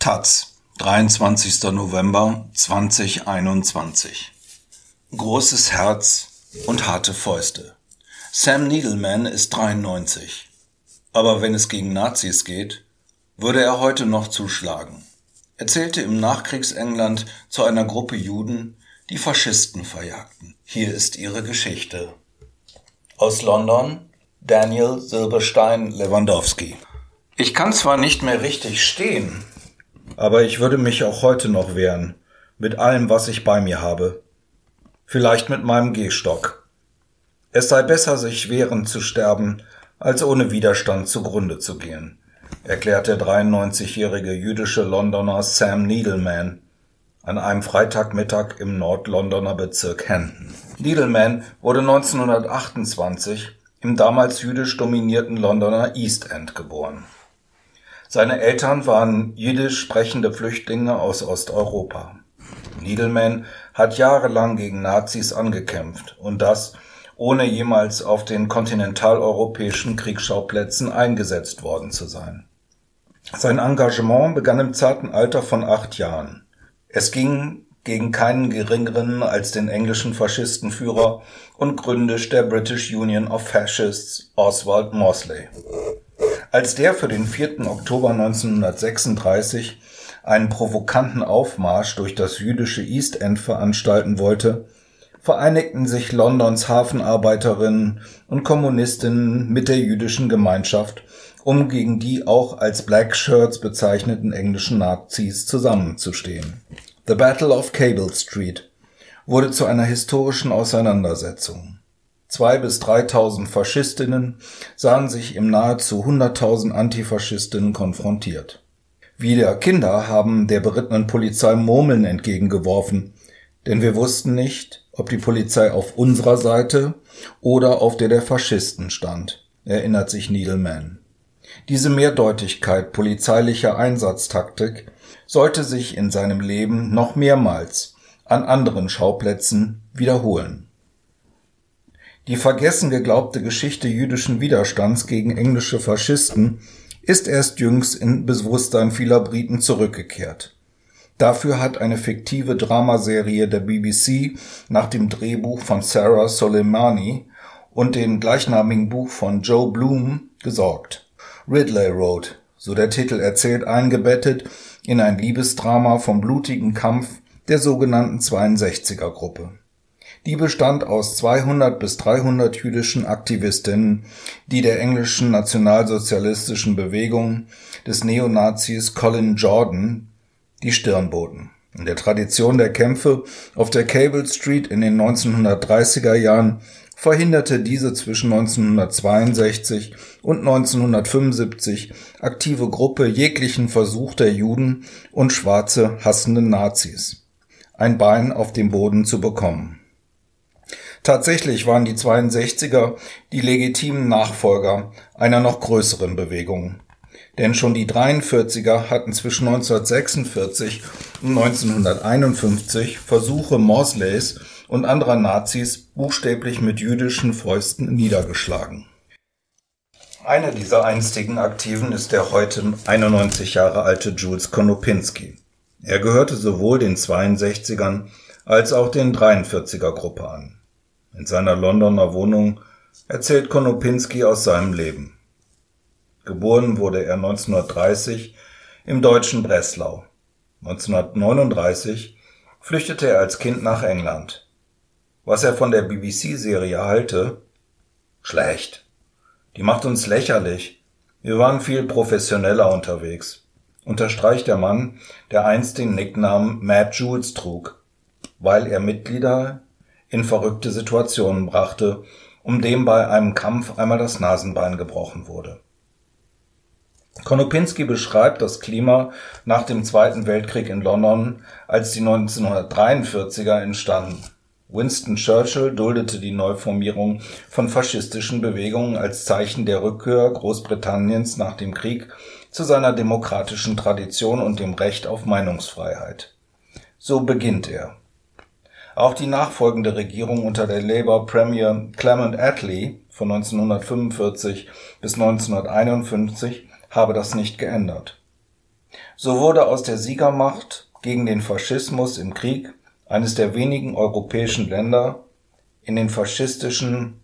[0.00, 1.62] Taz, 23.
[1.72, 4.32] November 2021.
[5.14, 6.28] Großes Herz
[6.64, 7.76] und harte Fäuste.
[8.32, 10.48] Sam Needleman ist 93.
[11.12, 12.82] Aber wenn es gegen Nazis geht,
[13.36, 15.04] würde er heute noch zuschlagen.
[15.58, 18.78] Er zählte im Nachkriegsengland zu einer Gruppe Juden,
[19.10, 20.54] die Faschisten verjagten.
[20.64, 22.14] Hier ist ihre Geschichte.
[23.18, 24.08] Aus London
[24.40, 26.78] Daniel Silberstein Lewandowski.
[27.36, 29.44] Ich kann zwar nicht mehr richtig stehen,
[30.20, 32.14] aber ich würde mich auch heute noch wehren,
[32.58, 34.22] mit allem, was ich bei mir habe.
[35.06, 36.68] Vielleicht mit meinem Gehstock.
[37.52, 39.62] Es sei besser, sich wehren zu sterben,
[39.98, 42.18] als ohne Widerstand zugrunde zu gehen,
[42.64, 46.60] erklärt der 93-jährige jüdische Londoner Sam Needleman
[47.22, 50.52] an einem Freitagmittag im Nordlondoner Bezirk Hendon.
[50.76, 57.04] Needleman wurde 1928 im damals jüdisch dominierten Londoner East End geboren.
[58.12, 62.16] Seine Eltern waren jiddisch sprechende Flüchtlinge aus Osteuropa.
[62.80, 66.72] Needleman hat jahrelang gegen Nazis angekämpft und das,
[67.14, 72.46] ohne jemals auf den kontinentaleuropäischen Kriegsschauplätzen eingesetzt worden zu sein.
[73.38, 76.42] Sein Engagement begann im zarten Alter von acht Jahren.
[76.88, 81.22] Es ging gegen keinen geringeren als den englischen Faschistenführer
[81.58, 85.46] und Gründisch der British Union of Fascists Oswald Mosley.
[86.52, 87.60] Als der für den 4.
[87.66, 89.78] Oktober 1936
[90.24, 94.64] einen provokanten Aufmarsch durch das jüdische East End veranstalten wollte,
[95.20, 101.04] vereinigten sich Londons Hafenarbeiterinnen und Kommunistinnen mit der jüdischen Gemeinschaft,
[101.44, 106.62] um gegen die auch als Black Shirts bezeichneten englischen Nazis zusammenzustehen.
[107.06, 108.70] The Battle of Cable Street
[109.24, 111.79] wurde zu einer historischen Auseinandersetzung.
[112.30, 114.36] Zwei bis dreitausend Faschistinnen
[114.76, 118.62] sahen sich im nahezu hunderttausend Antifaschistinnen konfrontiert.
[119.18, 123.14] Wieder Kinder haben der berittenen Polizei Murmeln entgegengeworfen,
[123.66, 126.94] denn wir wussten nicht, ob die Polizei auf unserer Seite
[127.40, 131.00] oder auf der der Faschisten stand, erinnert sich Needleman.
[131.68, 134.86] Diese Mehrdeutigkeit polizeilicher Einsatztaktik
[135.26, 140.69] sollte sich in seinem Leben noch mehrmals an anderen Schauplätzen wiederholen.
[142.28, 146.60] Die vergessen geglaubte Geschichte jüdischen Widerstands gegen englische Faschisten
[147.02, 150.56] ist erst jüngst in Bewusstsein vieler Briten zurückgekehrt.
[151.16, 154.38] Dafür hat eine fiktive Dramaserie der BBC
[154.68, 157.26] nach dem Drehbuch von Sarah Soleimani
[157.72, 161.10] und dem gleichnamigen Buch von Joe Bloom gesorgt.
[161.48, 164.44] Ridley Road, so der Titel erzählt, eingebettet
[164.86, 167.08] in ein Liebesdrama vom blutigen Kampf
[167.48, 169.59] der sogenannten 62er Gruppe.
[170.26, 174.04] Die bestand aus 200 bis 300 jüdischen Aktivistinnen,
[174.46, 177.46] die der englischen nationalsozialistischen Bewegung
[177.86, 180.08] des Neonazis Colin Jordan
[180.62, 181.50] die Stirn boten.
[181.72, 183.24] In der Tradition der Kämpfe
[183.54, 186.60] auf der Cable Street in den 1930er Jahren
[186.96, 196.50] verhinderte diese zwischen 1962 und 1975 aktive Gruppe jeglichen Versuch der Juden und schwarze hassenden
[196.50, 197.24] Nazis,
[197.72, 199.79] ein Bein auf dem Boden zu bekommen.
[201.02, 202.96] Tatsächlich waren die 62er
[203.32, 206.80] die legitimen Nachfolger einer noch größeren Bewegung.
[207.38, 210.82] Denn schon die 43er hatten zwischen 1946
[211.22, 218.86] und 1951 Versuche Mosleys und anderer Nazis buchstäblich mit jüdischen Fäusten niedergeschlagen.
[220.24, 225.36] Einer dieser einstigen Aktiven ist der heute 91 Jahre alte Jules Konopinski.
[225.82, 228.08] Er gehörte sowohl den 62ern
[228.44, 230.59] als auch den 43er Gruppe an.
[231.12, 232.60] In seiner Londoner Wohnung
[233.08, 235.18] erzählt Konopinski aus seinem Leben.
[236.24, 238.36] Geboren wurde er 1930
[238.84, 240.04] im deutschen Breslau.
[240.62, 242.16] 1939
[242.60, 244.46] flüchtete er als Kind nach England.
[245.24, 247.42] Was er von der BBC-Serie halte?
[248.22, 248.86] Schlecht.
[249.56, 250.84] Die macht uns lächerlich.
[251.22, 253.46] Wir waren viel professioneller unterwegs.
[253.84, 257.82] Unterstreicht der Mann, der einst den Nicknamen Mad Jules trug,
[258.38, 259.62] weil er Mitglieder
[260.10, 262.02] in verrückte Situationen brachte,
[262.42, 265.60] um dem bei einem Kampf einmal das Nasenbein gebrochen wurde.
[267.24, 269.12] Konopinski beschreibt das Klima
[269.44, 274.22] nach dem Zweiten Weltkrieg in London, als die 1943er entstanden.
[274.68, 281.74] Winston Churchill duldete die Neuformierung von faschistischen Bewegungen als Zeichen der Rückkehr Großbritanniens nach dem
[281.74, 282.08] Krieg
[282.50, 286.34] zu seiner demokratischen Tradition und dem Recht auf Meinungsfreiheit.
[286.98, 287.96] So beginnt er
[289.00, 294.68] auch die nachfolgende Regierung unter der Labour Premier Clement Attlee von 1945
[295.00, 298.20] bis 1951 habe das nicht geändert.
[299.16, 302.72] So wurde aus der Siegermacht gegen den Faschismus im Krieg
[303.06, 305.24] eines der wenigen europäischen Länder
[305.82, 307.20] in den faschistischen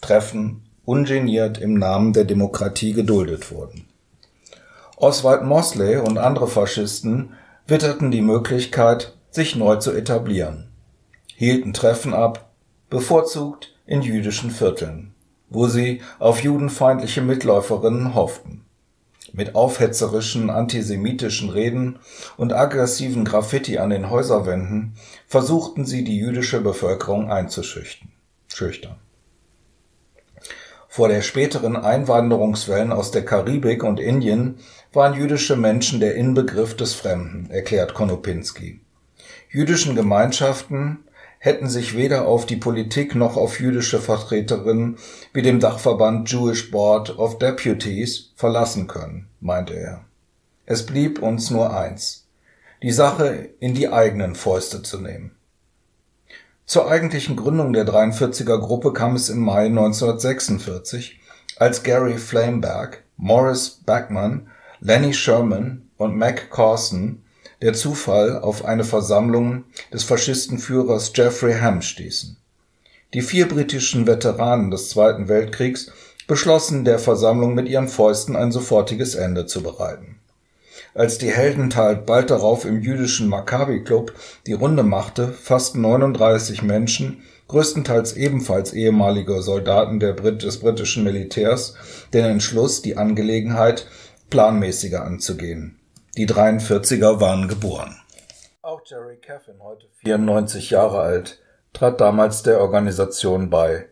[0.00, 3.86] Treffen ungeniert im Namen der Demokratie geduldet wurden.
[4.96, 7.34] Oswald Mosley und andere Faschisten
[7.66, 10.67] witterten die Möglichkeit, sich neu zu etablieren,
[11.38, 12.50] hielten Treffen ab,
[12.90, 15.14] bevorzugt in jüdischen Vierteln,
[15.48, 18.64] wo sie auf judenfeindliche Mitläuferinnen hofften.
[19.32, 22.00] Mit aufhetzerischen antisemitischen Reden
[22.36, 24.96] und aggressiven Graffiti an den Häuserwänden
[25.28, 28.96] versuchten sie die jüdische Bevölkerung einzuschüchtern.
[30.88, 34.58] Vor der späteren Einwanderungswellen aus der Karibik und Indien
[34.92, 38.80] waren jüdische Menschen der Inbegriff des Fremden, erklärt Konopinski.
[39.50, 41.04] Jüdischen Gemeinschaften
[41.38, 44.98] hätten sich weder auf die Politik noch auf jüdische Vertreterinnen
[45.32, 50.04] wie dem Dachverband Jewish Board of Deputies verlassen können, meinte er.
[50.66, 52.26] Es blieb uns nur eins,
[52.82, 55.32] die Sache in die eigenen Fäuste zu nehmen.
[56.66, 61.18] Zur eigentlichen Gründung der 43er Gruppe kam es im Mai 1946,
[61.56, 64.48] als Gary Flameberg, Morris Backman,
[64.80, 67.22] Lenny Sherman und Mac Carson
[67.60, 72.36] der Zufall auf eine Versammlung des Faschistenführers Jeffrey Ham stießen.
[73.14, 75.90] Die vier britischen Veteranen des Zweiten Weltkriegs
[76.26, 80.16] beschlossen, der Versammlung mit ihren Fäusten ein sofortiges Ende zu bereiten.
[80.94, 84.12] Als die Heldentat bald darauf im jüdischen Maccabi Club
[84.46, 91.74] die Runde machte, fassten 39 Menschen, größtenteils ebenfalls ehemalige Soldaten Brit des britischen Militärs,
[92.12, 93.86] den Entschluss, die Angelegenheit
[94.28, 95.77] planmäßiger anzugehen
[96.18, 97.94] die 43er waren geboren.
[98.60, 101.38] Auch Jerry Caffin, heute 94 Jahre alt,
[101.72, 103.86] trat damals der Organisation bei.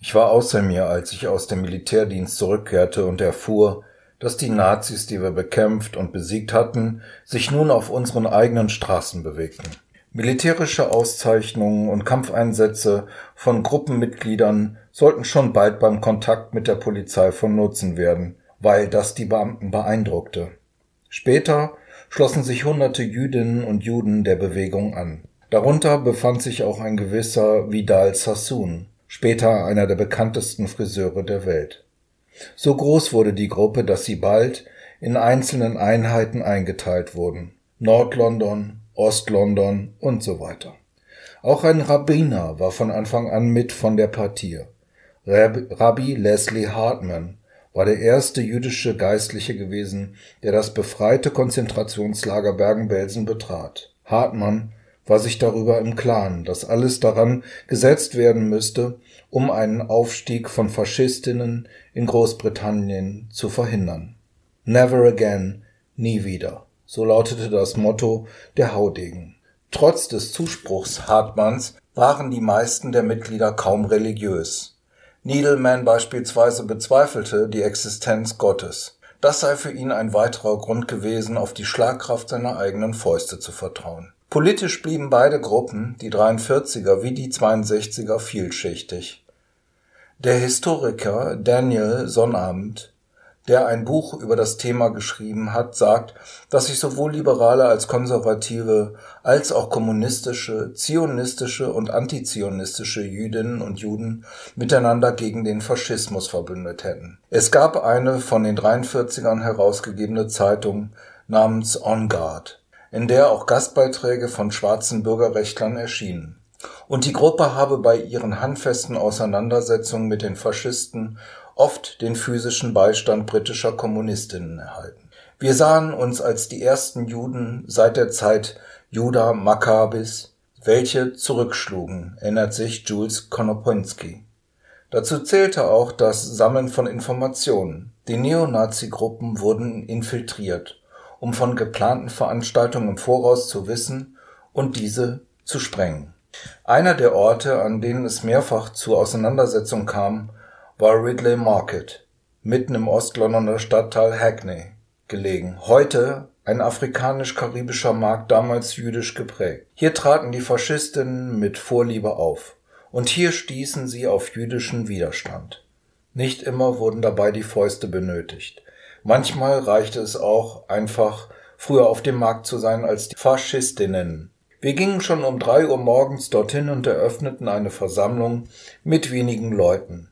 [0.00, 3.84] Ich war außer mir, als ich aus dem Militärdienst zurückkehrte und erfuhr,
[4.18, 9.22] dass die Nazis, die wir bekämpft und besiegt hatten, sich nun auf unseren eigenen Straßen
[9.22, 9.70] bewegten.
[10.12, 13.06] Militärische Auszeichnungen und Kampfeinsätze
[13.36, 19.14] von Gruppenmitgliedern sollten schon bald beim Kontakt mit der Polizei von Nutzen werden, weil das
[19.14, 20.50] die Beamten beeindruckte.
[21.10, 21.76] Später
[22.08, 25.24] schlossen sich hunderte Jüdinnen und Juden der Bewegung an.
[25.50, 31.84] Darunter befand sich auch ein gewisser Vidal Sassoon, später einer der bekanntesten Friseure der Welt.
[32.54, 34.64] So groß wurde die Gruppe, dass sie bald
[35.00, 37.56] in einzelnen Einheiten eingeteilt wurden.
[37.80, 40.76] Nordlondon, Ostlondon und so weiter.
[41.42, 44.60] Auch ein Rabbiner war von Anfang an mit von der Partie.
[45.26, 47.38] Rabbi Leslie Hartman
[47.72, 53.94] war der erste jüdische Geistliche gewesen, der das befreite Konzentrationslager Bergen-Belsen betrat.
[54.04, 54.72] Hartmann
[55.06, 58.98] war sich darüber im Klaren, dass alles daran gesetzt werden müsste,
[59.30, 64.16] um einen Aufstieg von Faschistinnen in Großbritannien zu verhindern.
[64.64, 65.62] Never again,
[65.96, 66.66] nie wieder.
[66.86, 68.26] So lautete das Motto
[68.56, 69.36] der Haudegen.
[69.70, 74.79] Trotz des Zuspruchs Hartmanns waren die meisten der Mitglieder kaum religiös.
[75.22, 78.98] Needleman beispielsweise bezweifelte die Existenz Gottes.
[79.20, 83.52] Das sei für ihn ein weiterer Grund gewesen, auf die Schlagkraft seiner eigenen Fäuste zu
[83.52, 84.12] vertrauen.
[84.30, 89.22] Politisch blieben beide Gruppen, die 43er wie die 62er, vielschichtig.
[90.18, 92.92] Der Historiker Daniel Sonnabend
[93.50, 96.14] der ein Buch über das Thema geschrieben hat, sagt,
[96.50, 104.24] dass sich sowohl liberale als konservative als auch kommunistische, zionistische und antizionistische Jüdinnen und Juden
[104.54, 107.18] miteinander gegen den Faschismus verbündet hätten.
[107.28, 110.90] Es gab eine von den 43ern herausgegebene Zeitung
[111.26, 116.36] namens On Guard, in der auch Gastbeiträge von schwarzen Bürgerrechtlern erschienen.
[116.86, 121.18] Und die Gruppe habe bei ihren handfesten Auseinandersetzungen mit den Faschisten
[121.60, 125.10] oft den physischen Beistand britischer Kommunistinnen erhalten.
[125.38, 128.58] Wir sahen uns als die ersten Juden seit der Zeit
[128.90, 130.32] Judah Maccabis,
[130.64, 134.24] welche zurückschlugen, erinnert sich Jules Konopinski.
[134.90, 137.92] Dazu zählte auch das Sammeln von Informationen.
[138.08, 140.80] Die Neonazi-Gruppen wurden infiltriert,
[141.20, 144.16] um von geplanten Veranstaltungen im Voraus zu wissen
[144.54, 146.14] und diese zu sprengen.
[146.64, 150.30] Einer der Orte, an denen es mehrfach zu Auseinandersetzungen kam,
[150.80, 152.06] war Ridley Market,
[152.42, 154.72] mitten im Ostlondoner Stadtteil Hackney
[155.08, 159.66] gelegen, heute ein afrikanisch-karibischer Markt, damals jüdisch geprägt.
[159.74, 162.56] Hier traten die Faschistinnen mit Vorliebe auf,
[162.92, 165.66] und hier stießen sie auf jüdischen Widerstand.
[166.14, 168.62] Nicht immer wurden dabei die Fäuste benötigt.
[169.02, 174.30] Manchmal reichte es auch einfach, früher auf dem Markt zu sein als die Faschistinnen.
[174.62, 178.44] Wir gingen schon um drei Uhr morgens dorthin und eröffneten eine Versammlung
[178.82, 180.10] mit wenigen Leuten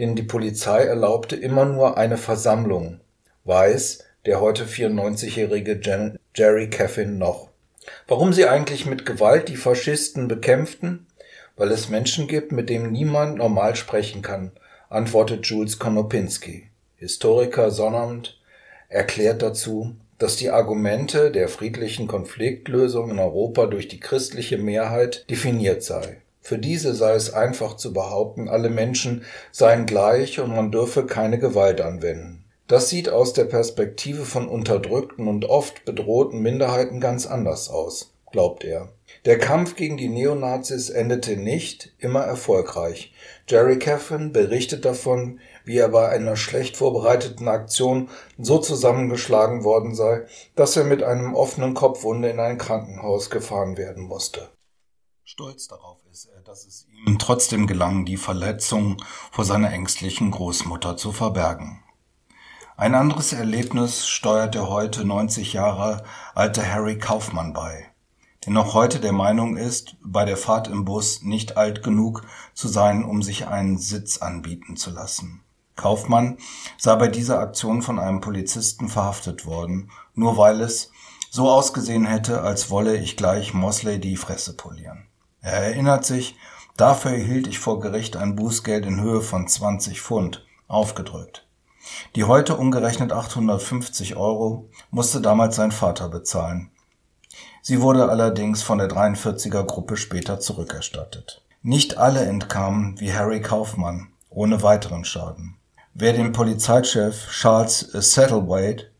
[0.00, 3.00] denn die Polizei erlaubte immer nur eine Versammlung,
[3.44, 5.80] weiß, der heute 94-jährige
[6.34, 7.50] Jerry Caffin noch.
[8.08, 11.06] Warum sie eigentlich mit Gewalt die Faschisten bekämpften?
[11.56, 14.52] Weil es Menschen gibt, mit denen niemand normal sprechen kann,
[14.88, 16.68] antwortet Jules Konopinski.
[16.96, 18.40] Historiker Sonnabend
[18.88, 25.82] erklärt dazu, dass die Argumente der friedlichen Konfliktlösung in Europa durch die christliche Mehrheit definiert
[25.82, 26.22] sei.
[26.40, 31.38] Für diese sei es einfach zu behaupten, alle Menschen seien gleich und man dürfe keine
[31.38, 32.44] Gewalt anwenden.
[32.66, 38.64] Das sieht aus der Perspektive von unterdrückten und oft bedrohten Minderheiten ganz anders aus, glaubt
[38.64, 38.90] er.
[39.24, 43.12] Der Kampf gegen die Neonazis endete nicht immer erfolgreich.
[43.48, 50.22] Jerry Caffin berichtet davon, wie er bei einer schlecht vorbereiteten Aktion so zusammengeschlagen worden sei,
[50.54, 54.48] dass er mit einem offenen Kopfwunde in ein Krankenhaus gefahren werden musste.
[55.32, 60.96] Stolz darauf ist er, dass es ihm trotzdem gelang, die Verletzung vor seiner ängstlichen Großmutter
[60.96, 61.84] zu verbergen.
[62.76, 66.02] Ein anderes Erlebnis steuert der heute 90 Jahre
[66.34, 67.86] alte Harry Kaufmann bei,
[68.44, 72.66] der noch heute der Meinung ist, bei der Fahrt im Bus nicht alt genug zu
[72.66, 75.44] sein, um sich einen Sitz anbieten zu lassen.
[75.76, 76.38] Kaufmann
[76.76, 80.90] sei bei dieser Aktion von einem Polizisten verhaftet worden, nur weil es
[81.30, 85.06] so ausgesehen hätte, als wolle ich gleich Mosley die Fresse polieren.
[85.42, 86.36] Er erinnert sich,
[86.76, 91.46] dafür erhielt ich vor Gericht ein Bußgeld in Höhe von 20 Pfund, aufgedrückt.
[92.14, 96.70] Die heute umgerechnet 850 Euro musste damals sein Vater bezahlen.
[97.62, 101.42] Sie wurde allerdings von der 43er Gruppe später zurückerstattet.
[101.62, 105.56] Nicht alle entkamen wie Harry Kaufmann ohne weiteren Schaden.
[105.92, 108.90] Wer dem Polizeichef Charles Satterthwaite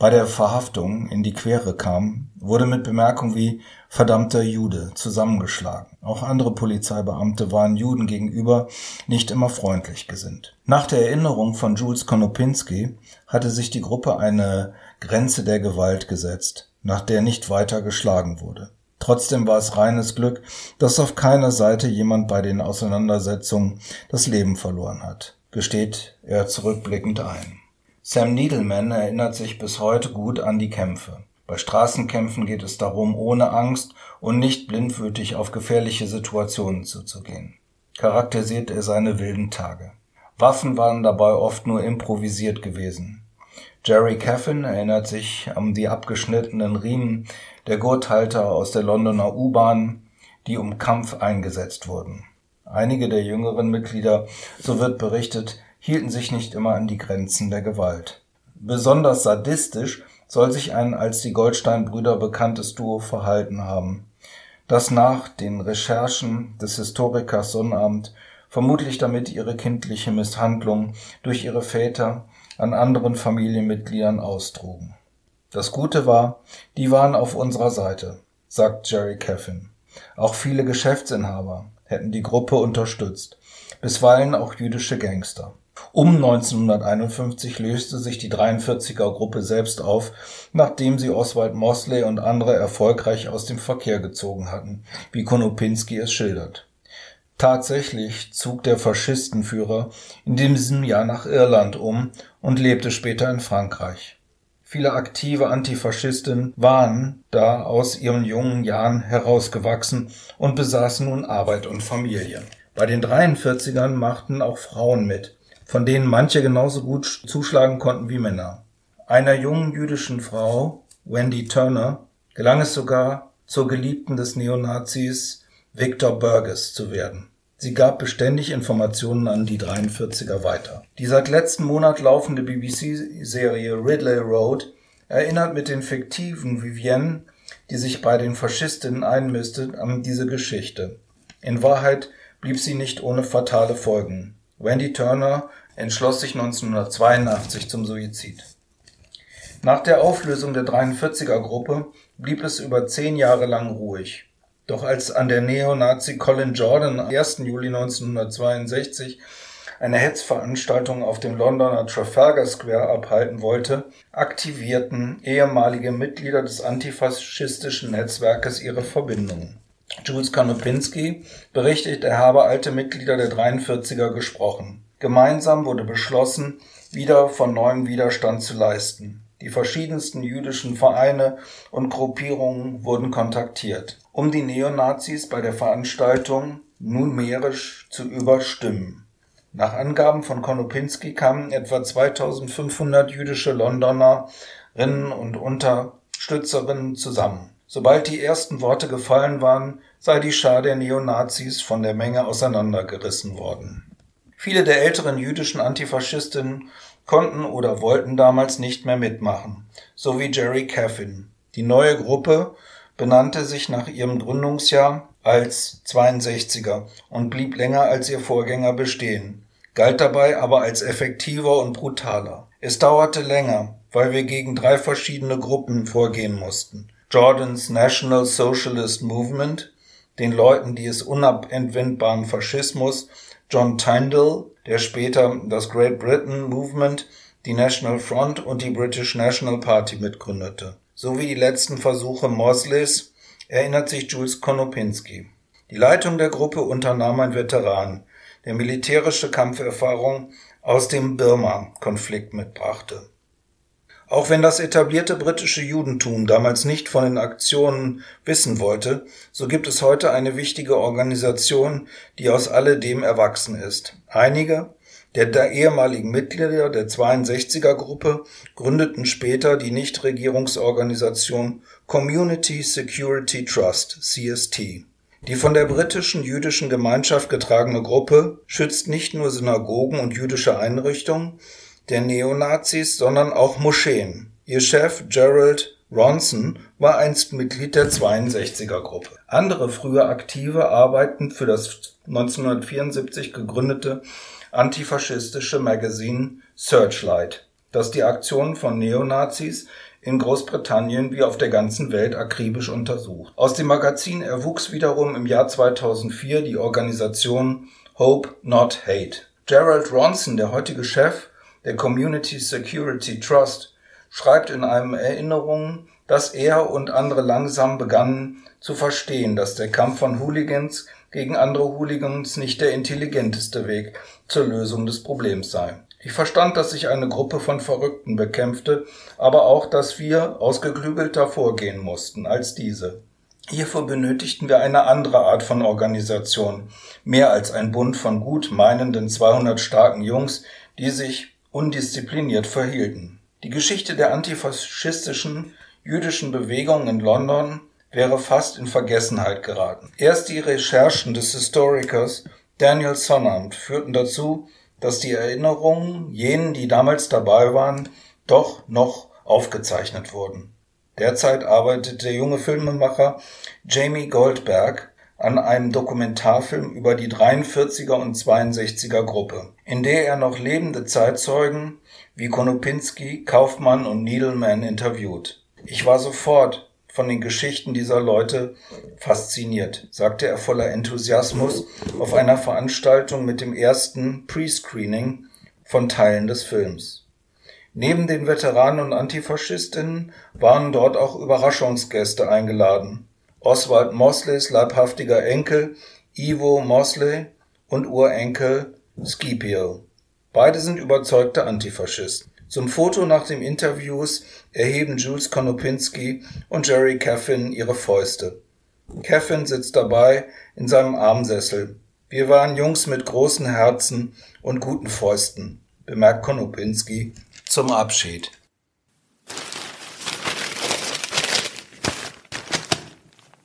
[0.00, 5.98] bei der Verhaftung in die Quere kam, wurde mit Bemerkungen wie verdammter Jude zusammengeschlagen.
[6.00, 8.68] Auch andere Polizeibeamte waren Juden gegenüber
[9.08, 10.56] nicht immer freundlich gesinnt.
[10.64, 16.70] Nach der Erinnerung von Jules Konopinski hatte sich die Gruppe eine Grenze der Gewalt gesetzt,
[16.82, 18.70] nach der nicht weiter geschlagen wurde.
[19.00, 20.40] Trotzdem war es reines Glück,
[20.78, 27.20] dass auf keiner Seite jemand bei den Auseinandersetzungen das Leben verloren hat, gesteht er zurückblickend
[27.20, 27.59] ein.
[28.12, 31.18] Sam Needleman erinnert sich bis heute gut an die Kämpfe.
[31.46, 37.54] Bei Straßenkämpfen geht es darum, ohne Angst und nicht blindwütig auf gefährliche Situationen zuzugehen.
[37.96, 39.92] Charakterisiert er seine wilden Tage.
[40.38, 43.22] Waffen waren dabei oft nur improvisiert gewesen.
[43.84, 47.28] Jerry Caffin erinnert sich an die abgeschnittenen Riemen
[47.68, 50.02] der Gurthalter aus der Londoner U-Bahn,
[50.48, 52.24] die um Kampf eingesetzt wurden.
[52.64, 54.26] Einige der jüngeren Mitglieder,
[54.58, 58.22] so wird berichtet, hielten sich nicht immer an die Grenzen der Gewalt.
[58.54, 64.06] Besonders sadistisch soll sich ein als die Goldstein-Brüder bekanntes Duo verhalten haben,
[64.68, 68.14] das nach den Recherchen des Historikers Sonnabend
[68.50, 72.26] vermutlich damit ihre kindliche Misshandlung durch ihre Väter
[72.58, 74.94] an anderen Familienmitgliedern austrugen.
[75.50, 76.40] Das Gute war,
[76.76, 79.70] die waren auf unserer Seite, sagt Jerry Caffin.
[80.16, 83.38] Auch viele Geschäftsinhaber hätten die Gruppe unterstützt,
[83.80, 85.54] bisweilen auch jüdische Gangster.
[85.92, 90.12] Um 1951 löste sich die 43er-Gruppe selbst auf,
[90.52, 96.12] nachdem sie Oswald Mosley und andere erfolgreich aus dem Verkehr gezogen hatten, wie Konopinski es
[96.12, 96.66] schildert.
[97.38, 99.90] Tatsächlich zog der Faschistenführer
[100.26, 102.10] in diesem Jahr nach Irland um
[102.42, 104.18] und lebte später in Frankreich.
[104.62, 111.82] Viele aktive Antifaschisten waren da aus ihren jungen Jahren herausgewachsen und besaßen nun Arbeit und
[111.82, 112.42] Familie.
[112.76, 115.36] Bei den 43ern machten auch Frauen mit
[115.70, 118.64] von denen manche genauso gut zuschlagen konnten wie Männer.
[119.06, 126.74] Einer jungen jüdischen Frau, Wendy Turner, gelang es sogar, zur Geliebten des Neonazis Victor Burgess
[126.74, 127.28] zu werden.
[127.56, 130.82] Sie gab beständig Informationen an die 43er weiter.
[130.98, 134.72] Die seit letzten Monat laufende BBC-Serie Ridley Road
[135.06, 137.22] erinnert mit den fiktiven Vivienne,
[137.70, 140.98] die sich bei den Faschistinnen einmisste, an diese Geschichte.
[141.40, 142.10] In Wahrheit
[142.40, 144.34] blieb sie nicht ohne fatale Folgen.
[144.62, 148.44] Wendy Turner entschloss sich 1982 zum Suizid.
[149.62, 151.86] Nach der Auflösung der 43er-Gruppe
[152.18, 154.26] blieb es über zehn Jahre lang ruhig.
[154.66, 157.38] Doch als an der Neonazi Colin Jordan am 1.
[157.38, 159.18] Juli 1962
[159.80, 168.60] eine Hetzveranstaltung auf dem Londoner Trafalgar Square abhalten wollte, aktivierten ehemalige Mitglieder des antifaschistischen Netzwerkes
[168.60, 169.58] ihre Verbindungen.
[170.04, 174.84] Jules Kanopinski berichtet, er habe alte Mitglieder der 43er gesprochen.
[174.98, 179.22] Gemeinsam wurde beschlossen, wieder von neuem Widerstand zu leisten.
[179.40, 181.38] Die verschiedensten jüdischen Vereine
[181.70, 189.06] und Gruppierungen wurden kontaktiert, um die Neonazis bei der Veranstaltung numerisch zu überstimmen.
[189.52, 194.28] Nach Angaben von Konopinski kamen etwa 2500 jüdische Londoner
[194.74, 197.50] Unterstützerinnen und Unterstützerinnen zusammen.
[197.72, 203.38] Sobald die ersten Worte gefallen waren, sei die Schar der Neonazis von der Menge auseinandergerissen
[203.38, 203.96] worden.
[204.36, 206.68] Viele der älteren jüdischen Antifaschistinnen
[207.06, 211.30] konnten oder wollten damals nicht mehr mitmachen, so wie Jerry Caffin.
[211.54, 212.56] Die neue Gruppe
[212.96, 220.00] benannte sich nach ihrem Gründungsjahr als 62er und blieb länger als ihr Vorgänger bestehen, galt
[220.00, 222.48] dabei aber als effektiver und brutaler.
[222.60, 226.88] Es dauerte länger, weil wir gegen drei verschiedene Gruppen vorgehen mussten.
[227.12, 229.72] Jordans National Socialist Movement,
[230.20, 233.08] den Leuten, die es unabwendbaren Faschismus,
[233.50, 237.08] John Tyndall, der später das Great Britain Movement,
[237.46, 243.12] die National Front und die British National Party mitgründete, sowie die letzten Versuche Mosleys,
[243.48, 245.28] erinnert sich Jules Konopinski.
[245.72, 248.04] Die Leitung der Gruppe unternahm ein Veteran,
[248.44, 253.09] der militärische Kampferfahrung aus dem Birma-Konflikt mitbrachte.
[254.10, 259.68] Auch wenn das etablierte britische Judentum damals nicht von den Aktionen wissen wollte, so gibt
[259.68, 261.86] es heute eine wichtige Organisation,
[262.18, 263.94] die aus alledem erwachsen ist.
[264.08, 264.74] Einige
[265.14, 268.24] der ehemaligen Mitglieder der 62er Gruppe
[268.56, 274.86] gründeten später die Nichtregierungsorganisation Community Security Trust CST.
[275.28, 281.38] Die von der britischen jüdischen Gemeinschaft getragene Gruppe schützt nicht nur Synagogen und jüdische Einrichtungen,
[281.90, 284.32] der Neonazis, sondern auch Moscheen.
[284.46, 289.10] Ihr Chef Gerald Ronson war einst Mitglied der 62er-Gruppe.
[289.26, 294.02] Andere frühe Aktive arbeiten für das 1974 gegründete
[294.52, 299.66] antifaschistische Magazin Searchlight, das die Aktionen von Neonazis
[300.00, 303.32] in Großbritannien wie auf der ganzen Welt akribisch untersucht.
[303.36, 307.68] Aus dem Magazin erwuchs wiederum im Jahr 2004 die Organisation
[307.98, 309.22] Hope Not Hate.
[309.46, 311.29] Gerald Ronson, der heutige Chef
[311.64, 313.74] der Community Security Trust,
[314.08, 320.00] schreibt in einem Erinnerungen, dass er und andere langsam begannen zu verstehen, dass der Kampf
[320.00, 325.76] von Hooligans gegen andere Hooligans nicht der intelligenteste Weg zur Lösung des Problems sei.
[326.02, 328.86] Ich verstand, dass sich eine Gruppe von Verrückten bekämpfte,
[329.18, 333.02] aber auch, dass wir ausgeklügelter vorgehen mussten als diese.
[333.48, 336.70] Hierfür benötigten wir eine andere Art von Organisation,
[337.04, 340.44] mehr als ein Bund von gut meinenden 200 starken Jungs,
[340.78, 343.20] die sich undiszipliniert verhielten.
[343.42, 347.60] Die Geschichte der antifaschistischen jüdischen Bewegung in London
[347.90, 349.92] wäre fast in Vergessenheit geraten.
[349.96, 352.24] Erst die Recherchen des Historikers
[352.58, 354.48] Daniel Sonnant führten dazu,
[354.80, 357.88] dass die Erinnerungen jenen, die damals dabei waren,
[358.26, 360.54] doch noch aufgezeichnet wurden.
[360.98, 363.20] Derzeit arbeitet der junge Filmemacher
[363.64, 364.89] Jamie Goldberg
[365.20, 371.78] an einem Dokumentarfilm über die 43er und 62er Gruppe, in der er noch lebende Zeitzeugen
[372.14, 375.44] wie Konopinski, Kaufmann und Needleman interviewt.
[375.66, 378.54] Ich war sofort von den Geschichten dieser Leute
[378.96, 381.66] fasziniert, sagte er voller Enthusiasmus
[381.98, 385.26] auf einer Veranstaltung mit dem ersten Pre-Screening
[385.64, 387.06] von Teilen des Films.
[387.74, 393.06] Neben den Veteranen und Antifaschistinnen waren dort auch Überraschungsgäste eingeladen.
[393.40, 395.74] Oswald Mosleys leibhaftiger Enkel
[396.14, 397.26] Ivo Mosley
[397.68, 399.84] und Urenkel Scipio.
[400.32, 402.30] Beide sind überzeugte Antifaschisten.
[402.48, 408.42] Zum Foto nach dem Interviews erheben Jules Konopinski und Jerry Caffin ihre Fäuste.
[409.02, 410.26] Caffin sitzt dabei
[410.56, 411.76] in seinem Armsessel.
[412.08, 417.14] Wir waren Jungs mit großen Herzen und guten Fäusten, bemerkt Konopinski
[417.48, 418.32] zum Abschied.